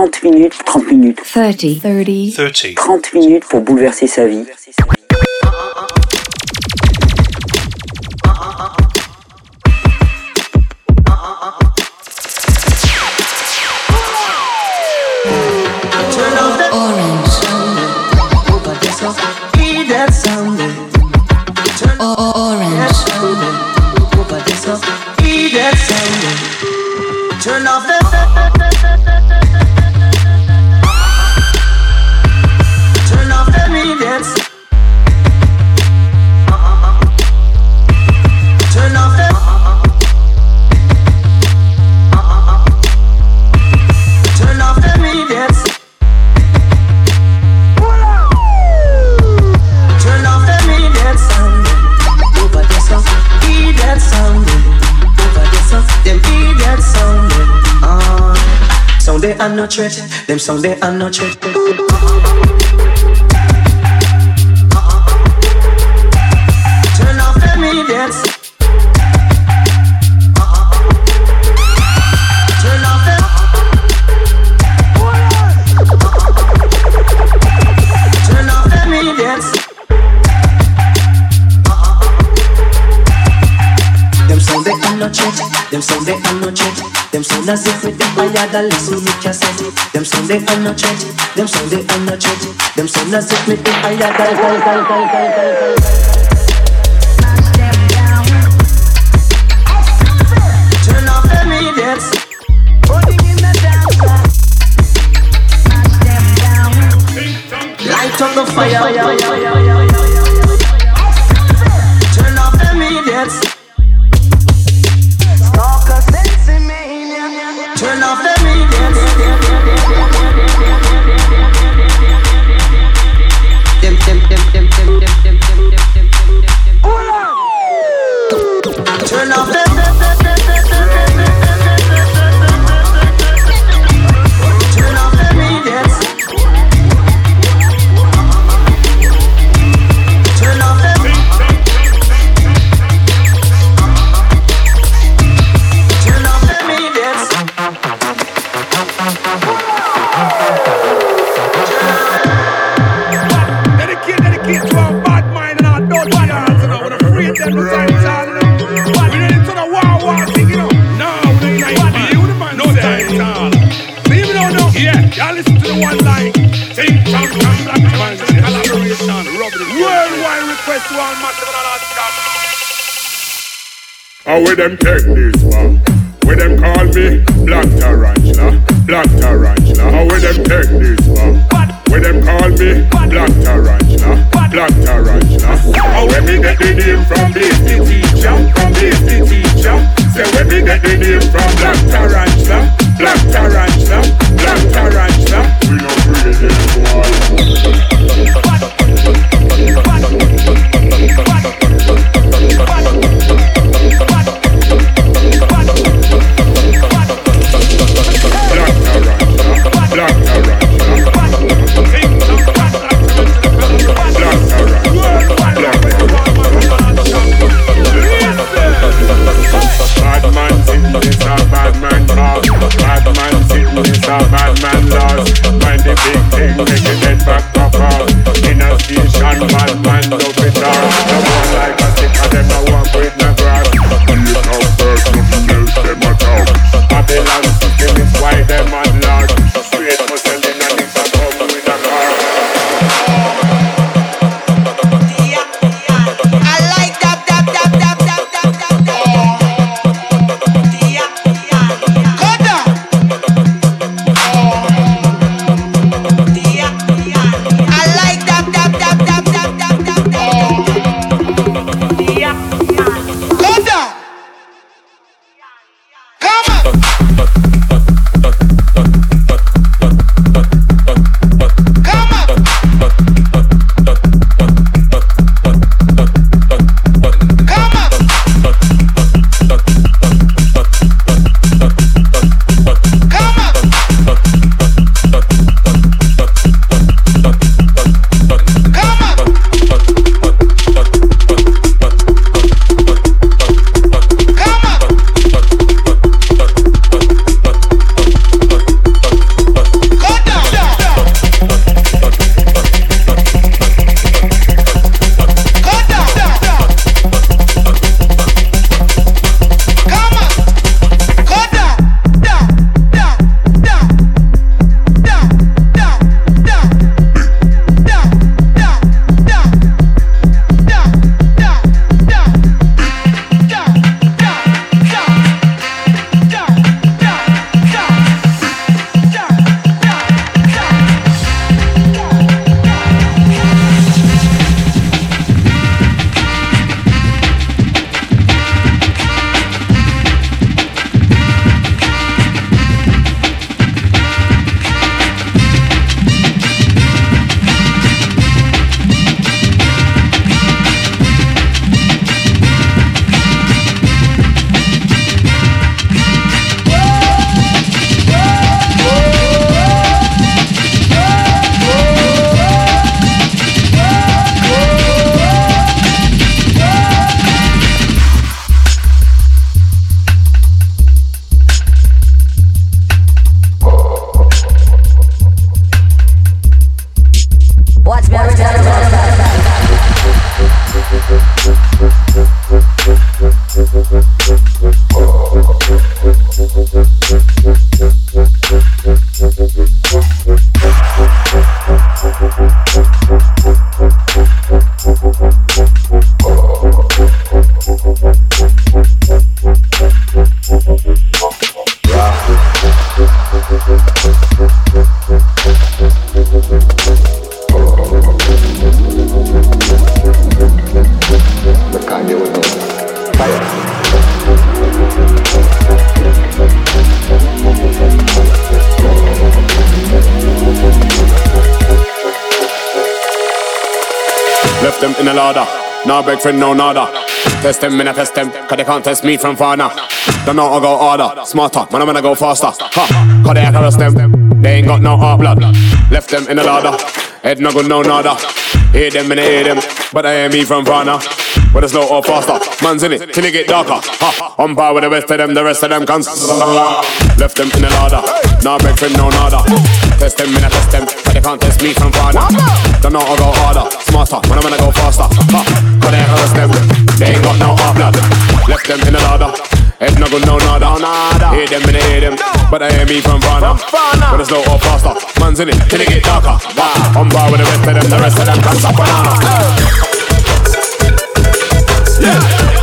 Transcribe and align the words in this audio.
30 0.00 0.22
minutes, 0.22 0.56
30 0.64 0.86
minutes, 0.92 1.18
30, 1.24 1.78
30, 1.78 2.32
30. 2.32 2.74
30 2.74 3.12
minutes 3.12 3.44
pour 3.44 3.60
bouleverser 3.60 4.06
sa 4.06 4.26
vie. 4.26 4.46
They 59.20 59.34
are 59.34 59.48
no 59.54 59.66
threat. 59.66 59.92
Them 60.26 60.38
sound 60.38 60.62
they 60.62 60.80
are 60.80 60.92
no 60.92 61.10
threat. 61.10 61.40
Turn 61.40 61.52
off 67.20 67.34
the 67.34 67.56
media. 67.58 68.08
Turn 72.62 72.84
off 72.88 73.04
the. 73.06 73.16
Turn 78.26 78.48
off 78.48 78.64
the. 78.70 78.80
Them 84.28 84.40
sound 84.40 84.64
they 84.64 84.72
are 84.72 84.96
no 84.96 85.08
threat. 85.08 85.36
Them 85.70 85.82
sound 85.82 86.06
they 86.06 86.14
are 86.14 86.34
no 86.40 86.50
threat. 86.50 86.76
Them 87.12 87.22
sound 87.24 87.48
as 87.50 87.66
if 87.66 87.82
them 87.82 87.99
I 88.18 88.28
gotta 88.32 88.62
listen 88.62 88.98
to 88.98 89.12
your 89.22 89.32
set. 89.32 89.56
Them 89.92 90.04
Sunday 90.04 90.44
I'm 90.48 90.64
not 90.64 90.76
church. 90.76 91.04
Them 91.36 91.46
Sunday 91.46 91.84
I'm 91.88 92.04
not 92.06 92.18
church. 92.20 92.42
Them 92.74 92.88
Sunday 92.88 93.20
sit 93.20 93.48
me 93.48 93.54
in. 93.54 93.66
I 93.66 93.96
gotta. 93.98 94.24
Turn 100.84 101.08
off 101.08 101.24
the 101.28 101.44
mediates. 101.46 102.10
Putting 102.82 103.20
in 103.30 103.36
the 103.36 103.52
dancer. 103.62 104.18
Light 107.90 108.20
up 108.20 108.34
the 108.34 108.44
fire. 108.52 108.80
Turn 112.14 112.38
off 112.38 112.54
the 112.58 112.74
mediates. 112.74 113.59
Yeah, 164.80 164.96
y'all 165.12 165.34
listen 165.34 165.56
to 165.56 165.60
the 165.60 165.76
one 165.76 165.98
line. 166.08 166.32
Think 166.72 167.04
from 167.04 167.28
from 167.28 167.52
black 167.68 167.84
man, 168.00 168.16
collaboration. 168.16 169.28
Worldwide 169.76 170.48
request 170.48 170.88
to 170.88 170.96
all 170.96 171.12
massive 171.20 171.52
and 171.52 171.84
stuff. 171.84 172.16
How 174.24 174.40
will 174.40 174.56
them 174.56 174.78
take 174.78 175.04
this 175.04 175.36
man? 175.44 175.84
Will 176.24 176.36
them 176.36 176.56
call 176.56 176.84
me 176.96 177.20
Black 177.44 177.68
Tarantula? 177.76 178.56
Black 178.86 179.06
Tarantula. 179.20 179.84
How 179.92 180.04
will 180.06 180.20
them 180.20 180.36
take 180.48 180.70
this 180.80 181.06
man? 181.08 181.44
Will 181.90 182.00
them 182.00 182.24
call 182.24 182.48
me 182.48 182.88
Black 182.88 183.32
Tarantula? 183.44 184.29
Black 184.50 184.70
tarantula. 184.82 185.56
How 185.76 186.06
when 186.08 186.24
me 186.24 186.42
get 186.42 186.58
the 186.58 186.74
name 186.74 187.04
from 187.06 187.30
Daisy 187.32 187.78
Teacher, 187.86 188.34
from 188.50 188.72
Daisy 188.72 189.22
Teacher. 189.22 189.78
Say 190.10 190.26
where 190.34 190.44
me 190.44 190.58
get 190.66 190.82
the 190.82 190.98
name 190.98 191.22
from 191.30 191.50
Black 191.54 191.78
tarantula. 191.86 192.58
Black 192.98 193.20
tarantula. 193.30 194.02
Black 194.34 194.60
tarantula. 194.74 195.40
We 195.70 195.78
don't 195.78 196.02
bring 196.02 196.34
it 196.34 196.42
in, 196.42 196.54
boy. 196.74 197.30
Beg 426.10 426.20
friend, 426.20 426.40
no 426.40 426.52
nada. 426.52 426.86
Test 427.42 427.60
them, 427.60 427.80
I 427.80 427.92
test 427.92 428.14
them, 428.14 428.30
cause 428.30 428.56
they 428.56 428.64
can't 428.64 428.84
test 428.84 429.04
me 429.04 429.16
from 429.16 429.36
far 429.36 429.56
now. 429.56 429.70
Don't 430.24 430.36
know 430.36 430.48
I 430.52 430.60
go 430.60 430.76
harder, 430.76 431.24
smarter, 431.24 431.66
man, 431.70 431.82
I'm 431.82 431.86
gonna 431.86 432.02
go 432.02 432.14
faster. 432.14 432.50
Ha, 432.50 433.22
cause 433.24 433.34
they 433.34 433.46
arrest 433.46 433.78
them, 433.78 434.40
they 434.42 434.54
ain't 434.56 434.66
got 434.66 434.82
no 434.82 434.96
heart 434.96 435.20
blood. 435.20 435.40
Left 435.90 436.10
them 436.10 436.26
in 436.28 436.36
the 436.36 436.42
ladder, 436.42 436.76
head 437.22 437.38
no 437.38 437.52
good, 437.52 437.68
no 437.68 437.82
nada. 437.82 438.16
Hear 438.72 438.90
them 438.90 439.10
and 439.10 439.20
I 439.20 439.24
hear 439.24 439.44
them, 439.44 439.58
but 439.92 440.06
I 440.06 440.14
hear 440.14 440.30
me 440.30 440.44
from 440.44 440.64
far 440.64 440.84
now. 440.84 440.98
But 441.52 441.64
it's 441.64 441.72
slow 441.72 441.88
or 441.88 442.02
faster, 442.02 442.38
man's 442.64 442.82
in 442.82 442.92
it 442.92 443.12
till 443.12 443.24
it 443.24 443.32
get 443.32 443.46
darker. 443.46 443.78
Ha, 443.78 444.34
on 444.38 444.56
par 444.56 444.74
with 444.74 444.82
the 444.82 444.90
rest 444.90 445.10
of 445.10 445.18
them, 445.18 445.34
the 445.34 445.44
rest 445.44 445.62
of 445.62 445.70
them 445.70 445.86
cunts. 445.86 446.08
Left 447.18 447.36
them 447.36 447.50
in 447.54 447.62
the 447.62 447.70
ladder, 447.70 448.02
now 448.42 448.58
beg 448.58 448.76
for 448.78 448.88
no 448.96 449.10
nada. 449.10 449.89
Test 450.00 450.16
them, 450.16 450.32
I 450.32 450.48
test 450.48 450.72
them, 450.72 450.84
but 451.04 451.12
they 451.12 451.20
can't 451.20 451.40
test 451.40 451.62
me 451.62 451.74
from 451.74 451.92
far. 451.92 452.10
Don't 452.12 452.92
know 452.92 453.04
I 453.04 453.16
go 453.20 453.28
harder, 453.36 453.68
smarter, 453.84 454.16
man, 454.32 454.40
I'm 454.40 454.48
gonna 454.48 454.56
go 454.56 454.72
faster. 454.72 455.04
Ha, 455.04 455.40
Cause 455.76 455.92
they 455.92 456.00
harass 456.00 456.32
them 456.32 456.50
They 456.96 457.12
ain't 457.12 457.22
got 457.22 457.36
no 457.38 457.52
hard 457.56 457.76
blood 457.76 457.96
Left 458.48 458.66
them 458.66 458.80
in 458.80 458.92
the 458.96 459.00
ladder 459.04 459.32
Head 459.80 459.98
no 460.00 460.08
good, 460.08 460.26
no 460.26 460.36
nada, 460.36 460.78
nada. 460.80 461.30
Hear 461.36 461.46
them 461.48 461.68
and 461.68 461.76
I 461.76 461.80
hear 461.88 462.00
them, 462.00 462.16
but 462.50 462.62
I 462.62 462.70
hear 462.70 462.84
me 462.84 463.00
from 463.00 463.20
far 463.22 463.40
now. 463.40 463.56
But 463.72 464.20
it's 464.20 464.30
low 464.30 464.40
or 464.40 464.58
faster, 464.60 464.92
man's 465.18 465.40
in 465.40 465.48
it 465.48 465.56
till 465.70 465.80
it 465.80 465.88
get 465.88 466.04
darker. 466.04 466.36
On 466.98 467.08
bar 467.08 467.30
with 467.30 467.40
the 467.40 467.48
rest 467.48 467.66
of 467.66 467.74
them, 467.80 467.88
the 467.88 467.96
rest 467.96 468.18
of 468.18 468.26
them 468.26 468.40
can't 468.44 468.58
stop 468.58 468.76
banana. 468.76 469.12
Yeah. 472.00 472.59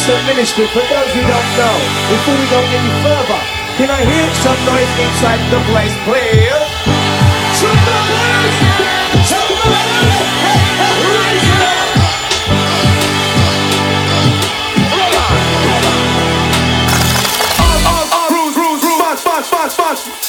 Innocent 0.00 0.26
Ministry, 0.28 0.66
for 0.68 0.80
those 0.80 1.12
who 1.12 1.20
don't 1.20 1.50
know, 1.60 1.76
before 2.08 2.32
we 2.32 2.48
go 2.48 2.56
any 2.56 2.88
further, 3.04 3.40
can 3.76 3.90
I 3.90 4.00
hear 4.00 4.32
some 4.40 4.56
noise 4.64 4.88
inside 4.96 5.36
the 5.52 5.60
place, 5.68 5.92
please? 6.08 6.48
Some 7.60 7.76
noise! 7.84 8.56
Some 9.28 9.44
noise! 9.60 10.16
Raise 11.04 11.44
it 11.44 11.60
up! 11.60 11.84
On, 14.96 15.12
on! 15.20 15.36
Fast, 19.20 19.50
fast, 19.50 19.76
fast! 19.76 20.19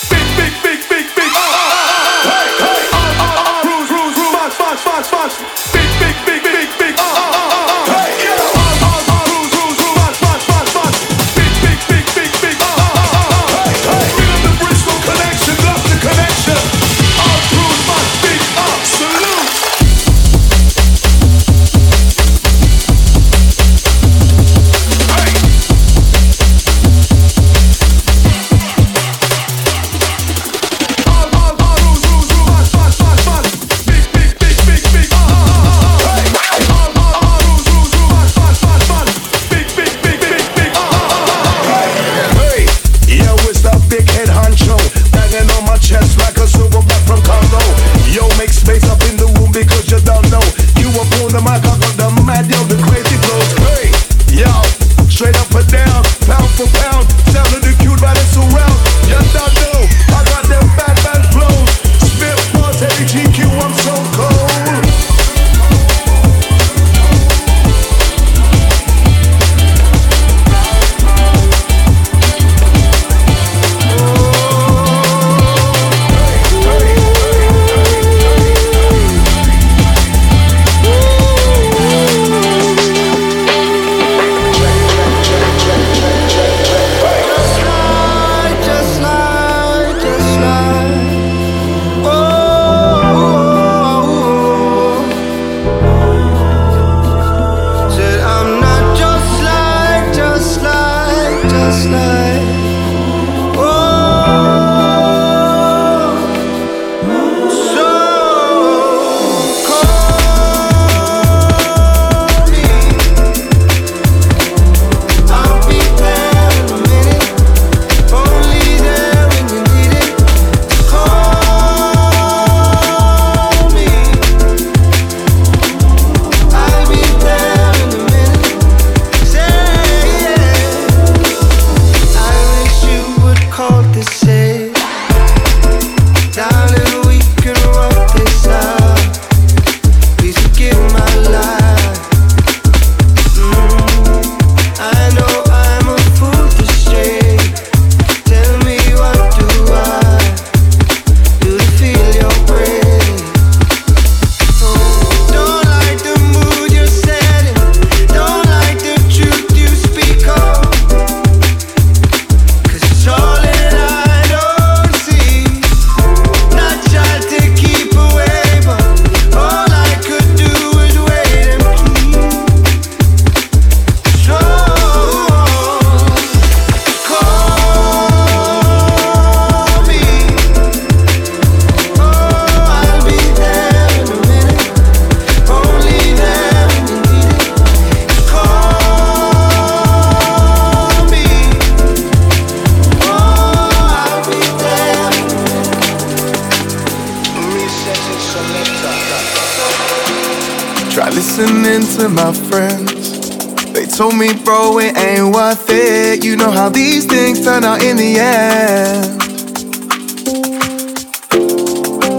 Try 200.94 201.10
listening 201.10 201.88
to 201.98 202.10
my 202.10 202.34
friends. 202.34 203.32
They 203.74 203.86
told 203.86 204.16
me, 204.18 204.34
bro, 204.44 204.80
it 204.80 204.98
ain't 204.98 205.34
worth 205.34 205.66
it. 205.70 206.24
You 206.24 206.36
know 206.36 206.52
how 206.52 206.70
these 206.70 207.06
things 207.06 207.44
turn 207.44 207.64
out 207.64 207.82
in 207.82 207.98
the 207.98 208.20
end. 208.20 209.18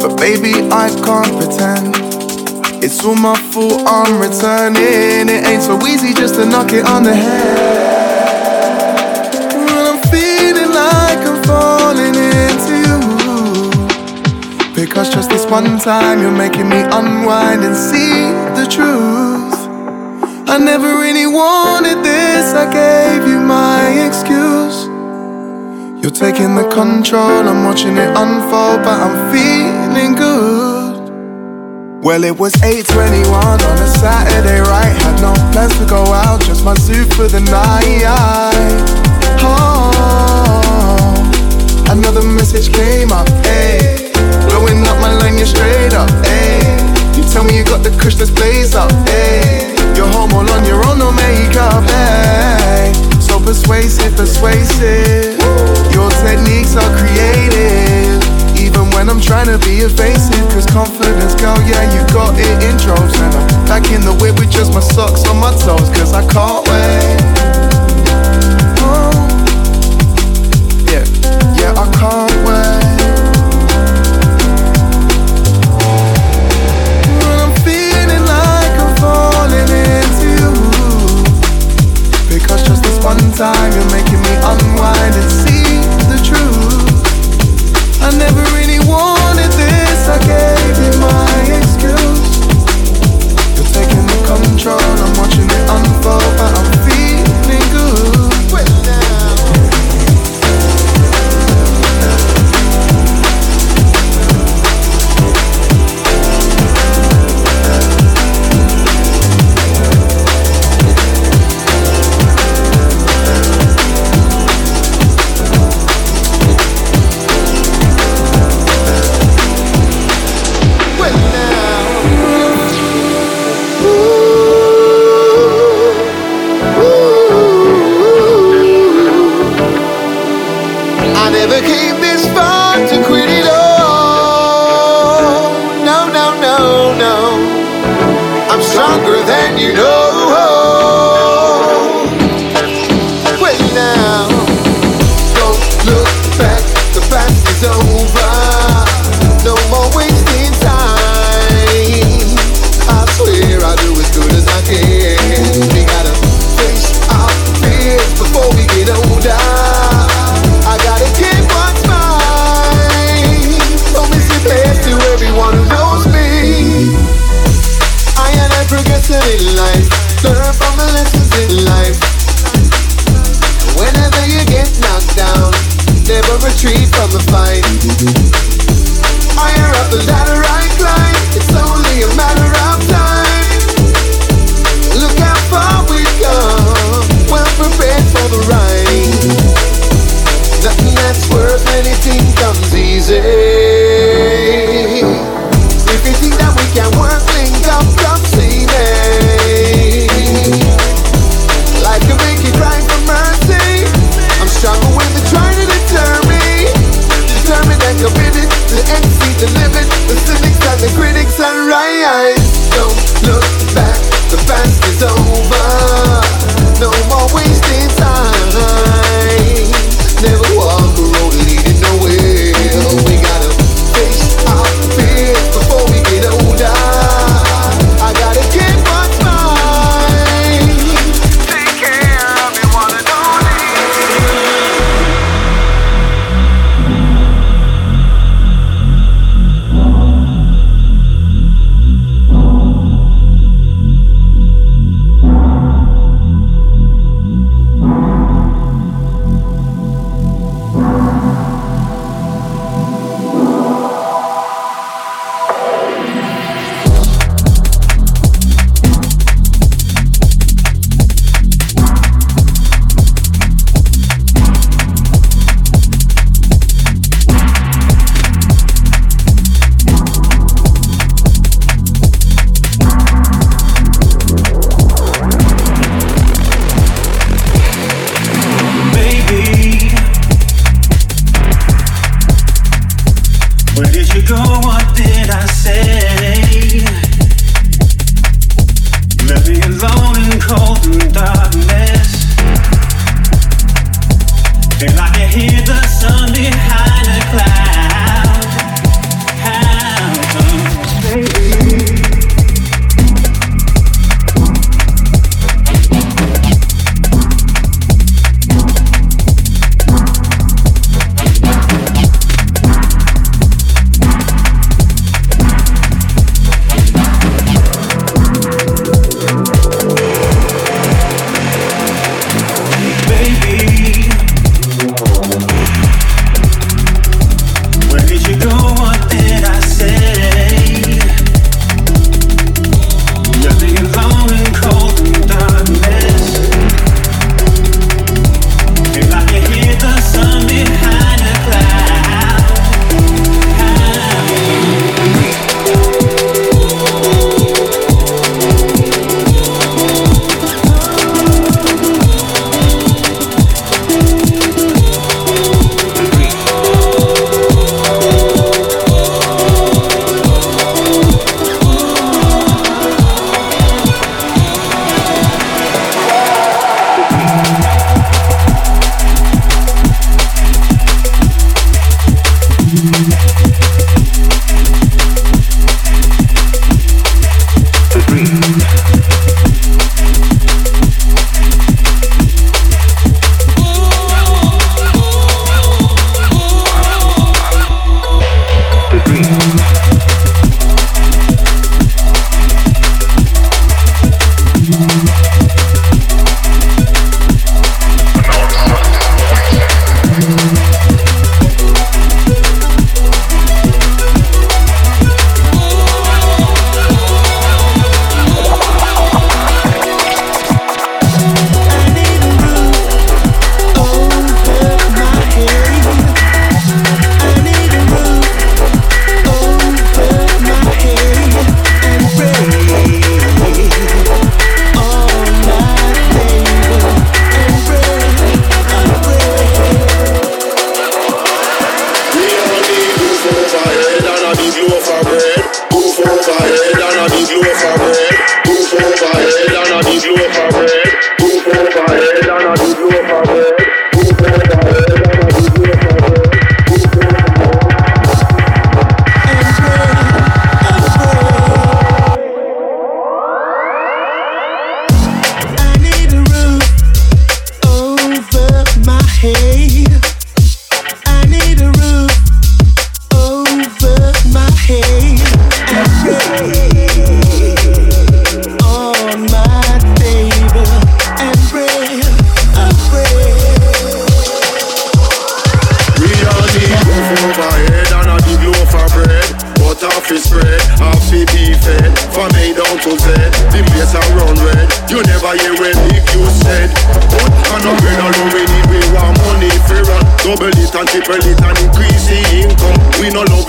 But 0.00 0.16
baby, 0.16 0.54
I 0.72 0.88
can't 1.04 1.32
pretend. 1.38 1.94
It's 2.82 3.04
all 3.04 3.14
my 3.14 3.36
fault, 3.52 3.82
I'm 3.86 4.20
returning. 4.20 5.28
It 5.28 5.46
ain't 5.46 5.62
so 5.62 5.78
easy 5.86 6.14
just 6.14 6.34
to 6.36 6.46
knock 6.46 6.72
it 6.72 6.84
on 6.86 7.04
the 7.04 7.14
head. 7.14 7.61
Because 14.92 15.08
just 15.08 15.30
this 15.30 15.46
one 15.46 15.78
time 15.78 16.20
you're 16.20 16.30
making 16.30 16.68
me 16.68 16.76
unwind 16.76 17.64
and 17.64 17.74
see 17.74 18.28
the 18.52 18.66
truth. 18.68 19.56
I 20.46 20.58
never 20.58 21.00
really 21.00 21.26
wanted 21.26 22.04
this, 22.04 22.52
I 22.52 22.70
gave 22.70 23.26
you 23.26 23.40
my 23.40 23.88
excuse. 24.06 24.84
You're 26.02 26.12
taking 26.12 26.56
the 26.56 26.68
control, 26.68 27.48
I'm 27.48 27.64
watching 27.64 27.96
it 27.96 28.10
unfold, 28.14 28.84
but 28.84 29.00
I'm 29.00 29.32
feeling 29.32 30.14
good. 30.14 31.08
Well, 32.04 32.22
it 32.22 32.38
was 32.38 32.52
8.21 32.56 33.32
on 33.32 33.78
a 33.78 33.86
Saturday, 33.96 34.60
right? 34.60 34.92
Had 34.92 35.22
no 35.22 35.32
plans 35.52 35.74
to 35.78 35.86
go 35.86 36.04
out, 36.12 36.42
just 36.42 36.66
my 36.66 36.74
suit 36.74 37.10
for 37.14 37.28
the 37.28 37.40
night. 37.40 38.04
Oh, 39.40 39.88
another 41.88 42.20
message 42.20 42.70
came 42.74 43.10
up, 43.10 43.26
ayy. 43.48 44.01
Blowing 44.62 44.86
up 44.86 45.00
my 45.00 45.12
line, 45.18 45.38
you're 45.38 45.46
straight 45.50 45.92
up, 45.92 46.08
ayy. 46.22 47.18
You 47.18 47.24
tell 47.26 47.42
me 47.42 47.58
you 47.58 47.64
got 47.64 47.82
the 47.82 47.90
kush, 47.98 48.16
let's 48.20 48.30
blaze 48.30 48.76
up, 48.76 48.92
ayy. 49.10 49.74
You're 49.96 50.06
home 50.06 50.32
all 50.32 50.48
on 50.48 50.64
your 50.64 50.78
own, 50.86 51.00
no 51.02 51.10
makeup, 51.10 51.82
ayy. 51.82 52.94
So 53.20 53.40
persuasive, 53.40 54.14
persuasive. 54.14 55.34
Your 55.90 56.06
techniques 56.22 56.78
are 56.78 56.92
creative. 56.94 58.22
Even 58.54 58.86
when 58.94 59.10
I'm 59.10 59.20
trying 59.20 59.50
to 59.50 59.58
be 59.66 59.82
evasive, 59.82 60.46
cause 60.54 60.66
confidence, 60.66 61.34
girl, 61.42 61.58
yeah, 61.66 61.82
you 61.90 62.06
got 62.14 62.38
it 62.38 62.62
in 62.62 62.78
droves. 62.78 63.18
And 63.18 63.34
I'm 63.34 63.66
back 63.66 63.90
in 63.90 64.02
the 64.06 64.14
whip 64.22 64.38
with 64.38 64.52
just 64.52 64.72
my 64.72 64.78
socks 64.94 65.26
on 65.26 65.42
my 65.42 65.50
toes, 65.58 65.90
cause 65.90 66.14
I 66.14 66.22
can't 66.30 66.62
wait. 66.70 67.31
Time 83.42 83.81
are 212.04 212.24
right. 212.24 212.41
with 437.42 437.64
a 437.64 438.01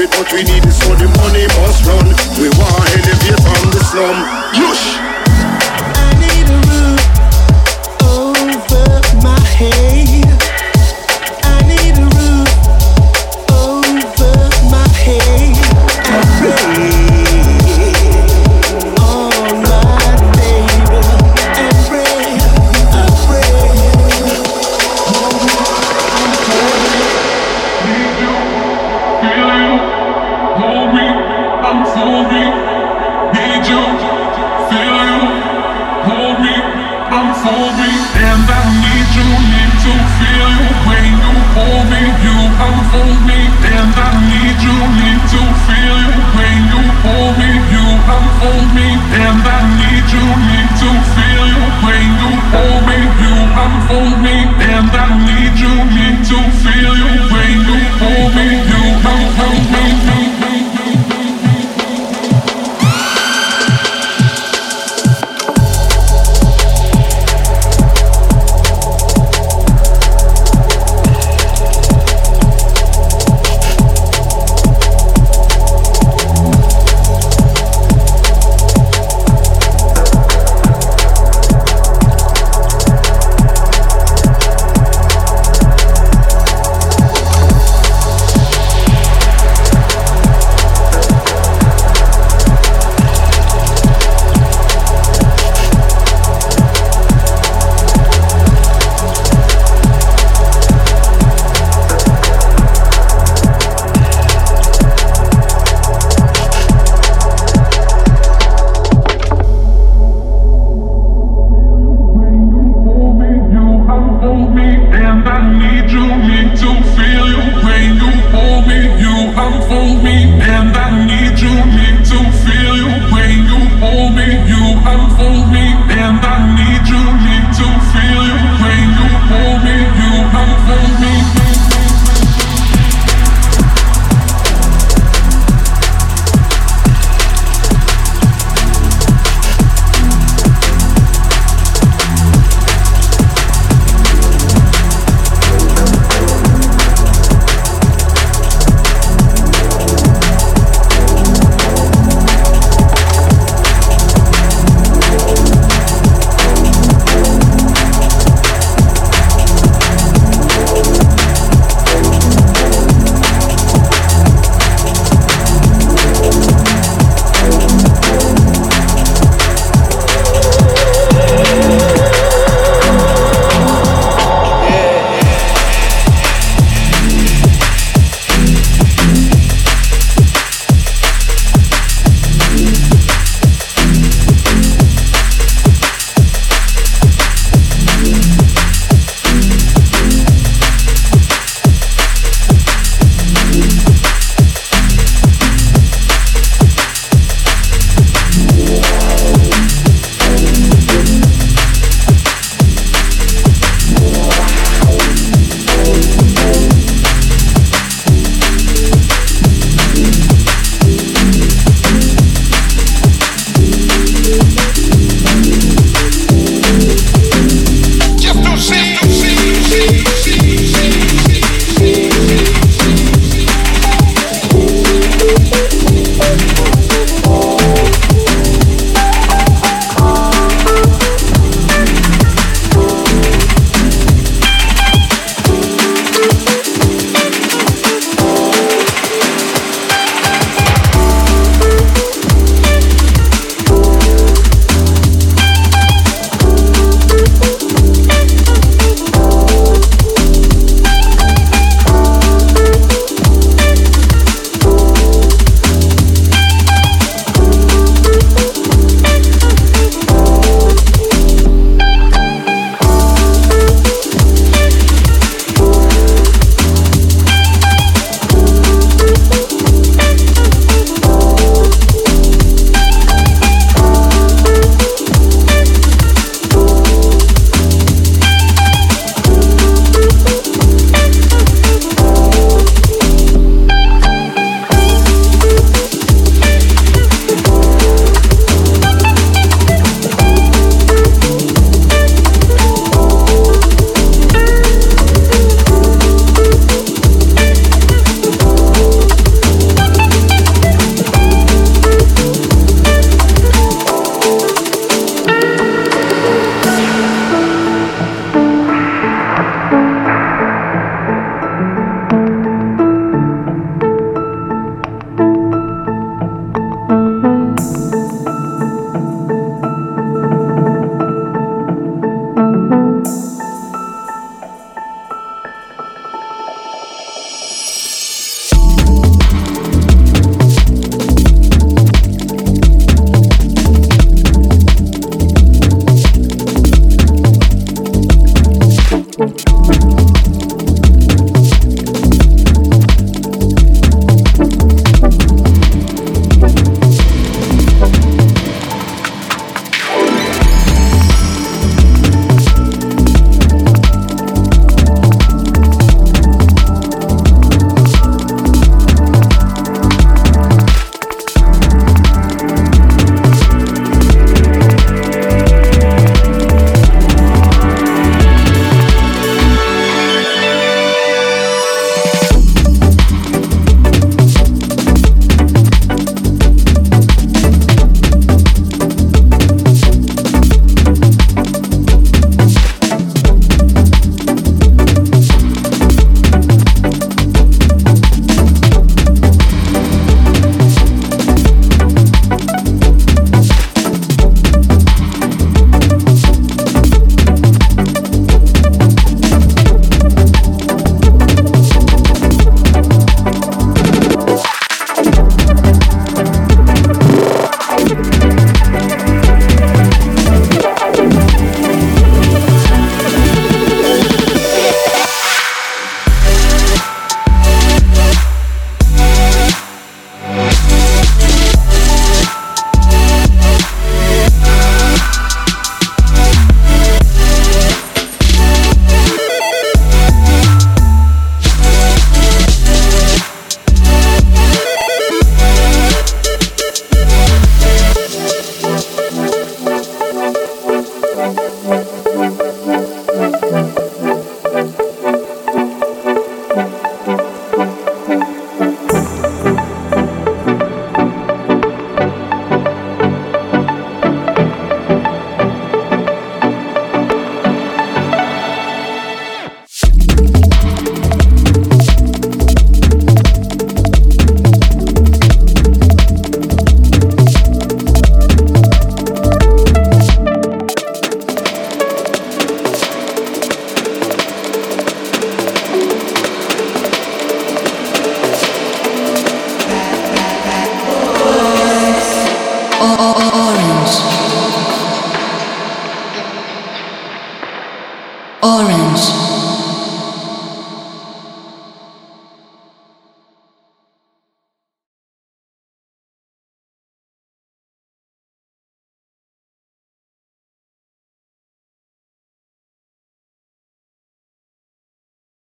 profit, 0.08 0.26
but 0.26 0.34
we 0.34 0.44
need 0.44 0.66
it 0.66 0.72
so 0.72 0.96
the 0.96 1.08
money 1.20 1.46
must 1.60 1.86
run. 1.86 2.06
We 2.40 2.50
want 2.58 2.90
elevate 2.96 3.40
from 3.40 3.72
the 3.72 3.84
slum. 3.84 4.16
Yush! 4.54 5.23
feel 119.74 120.03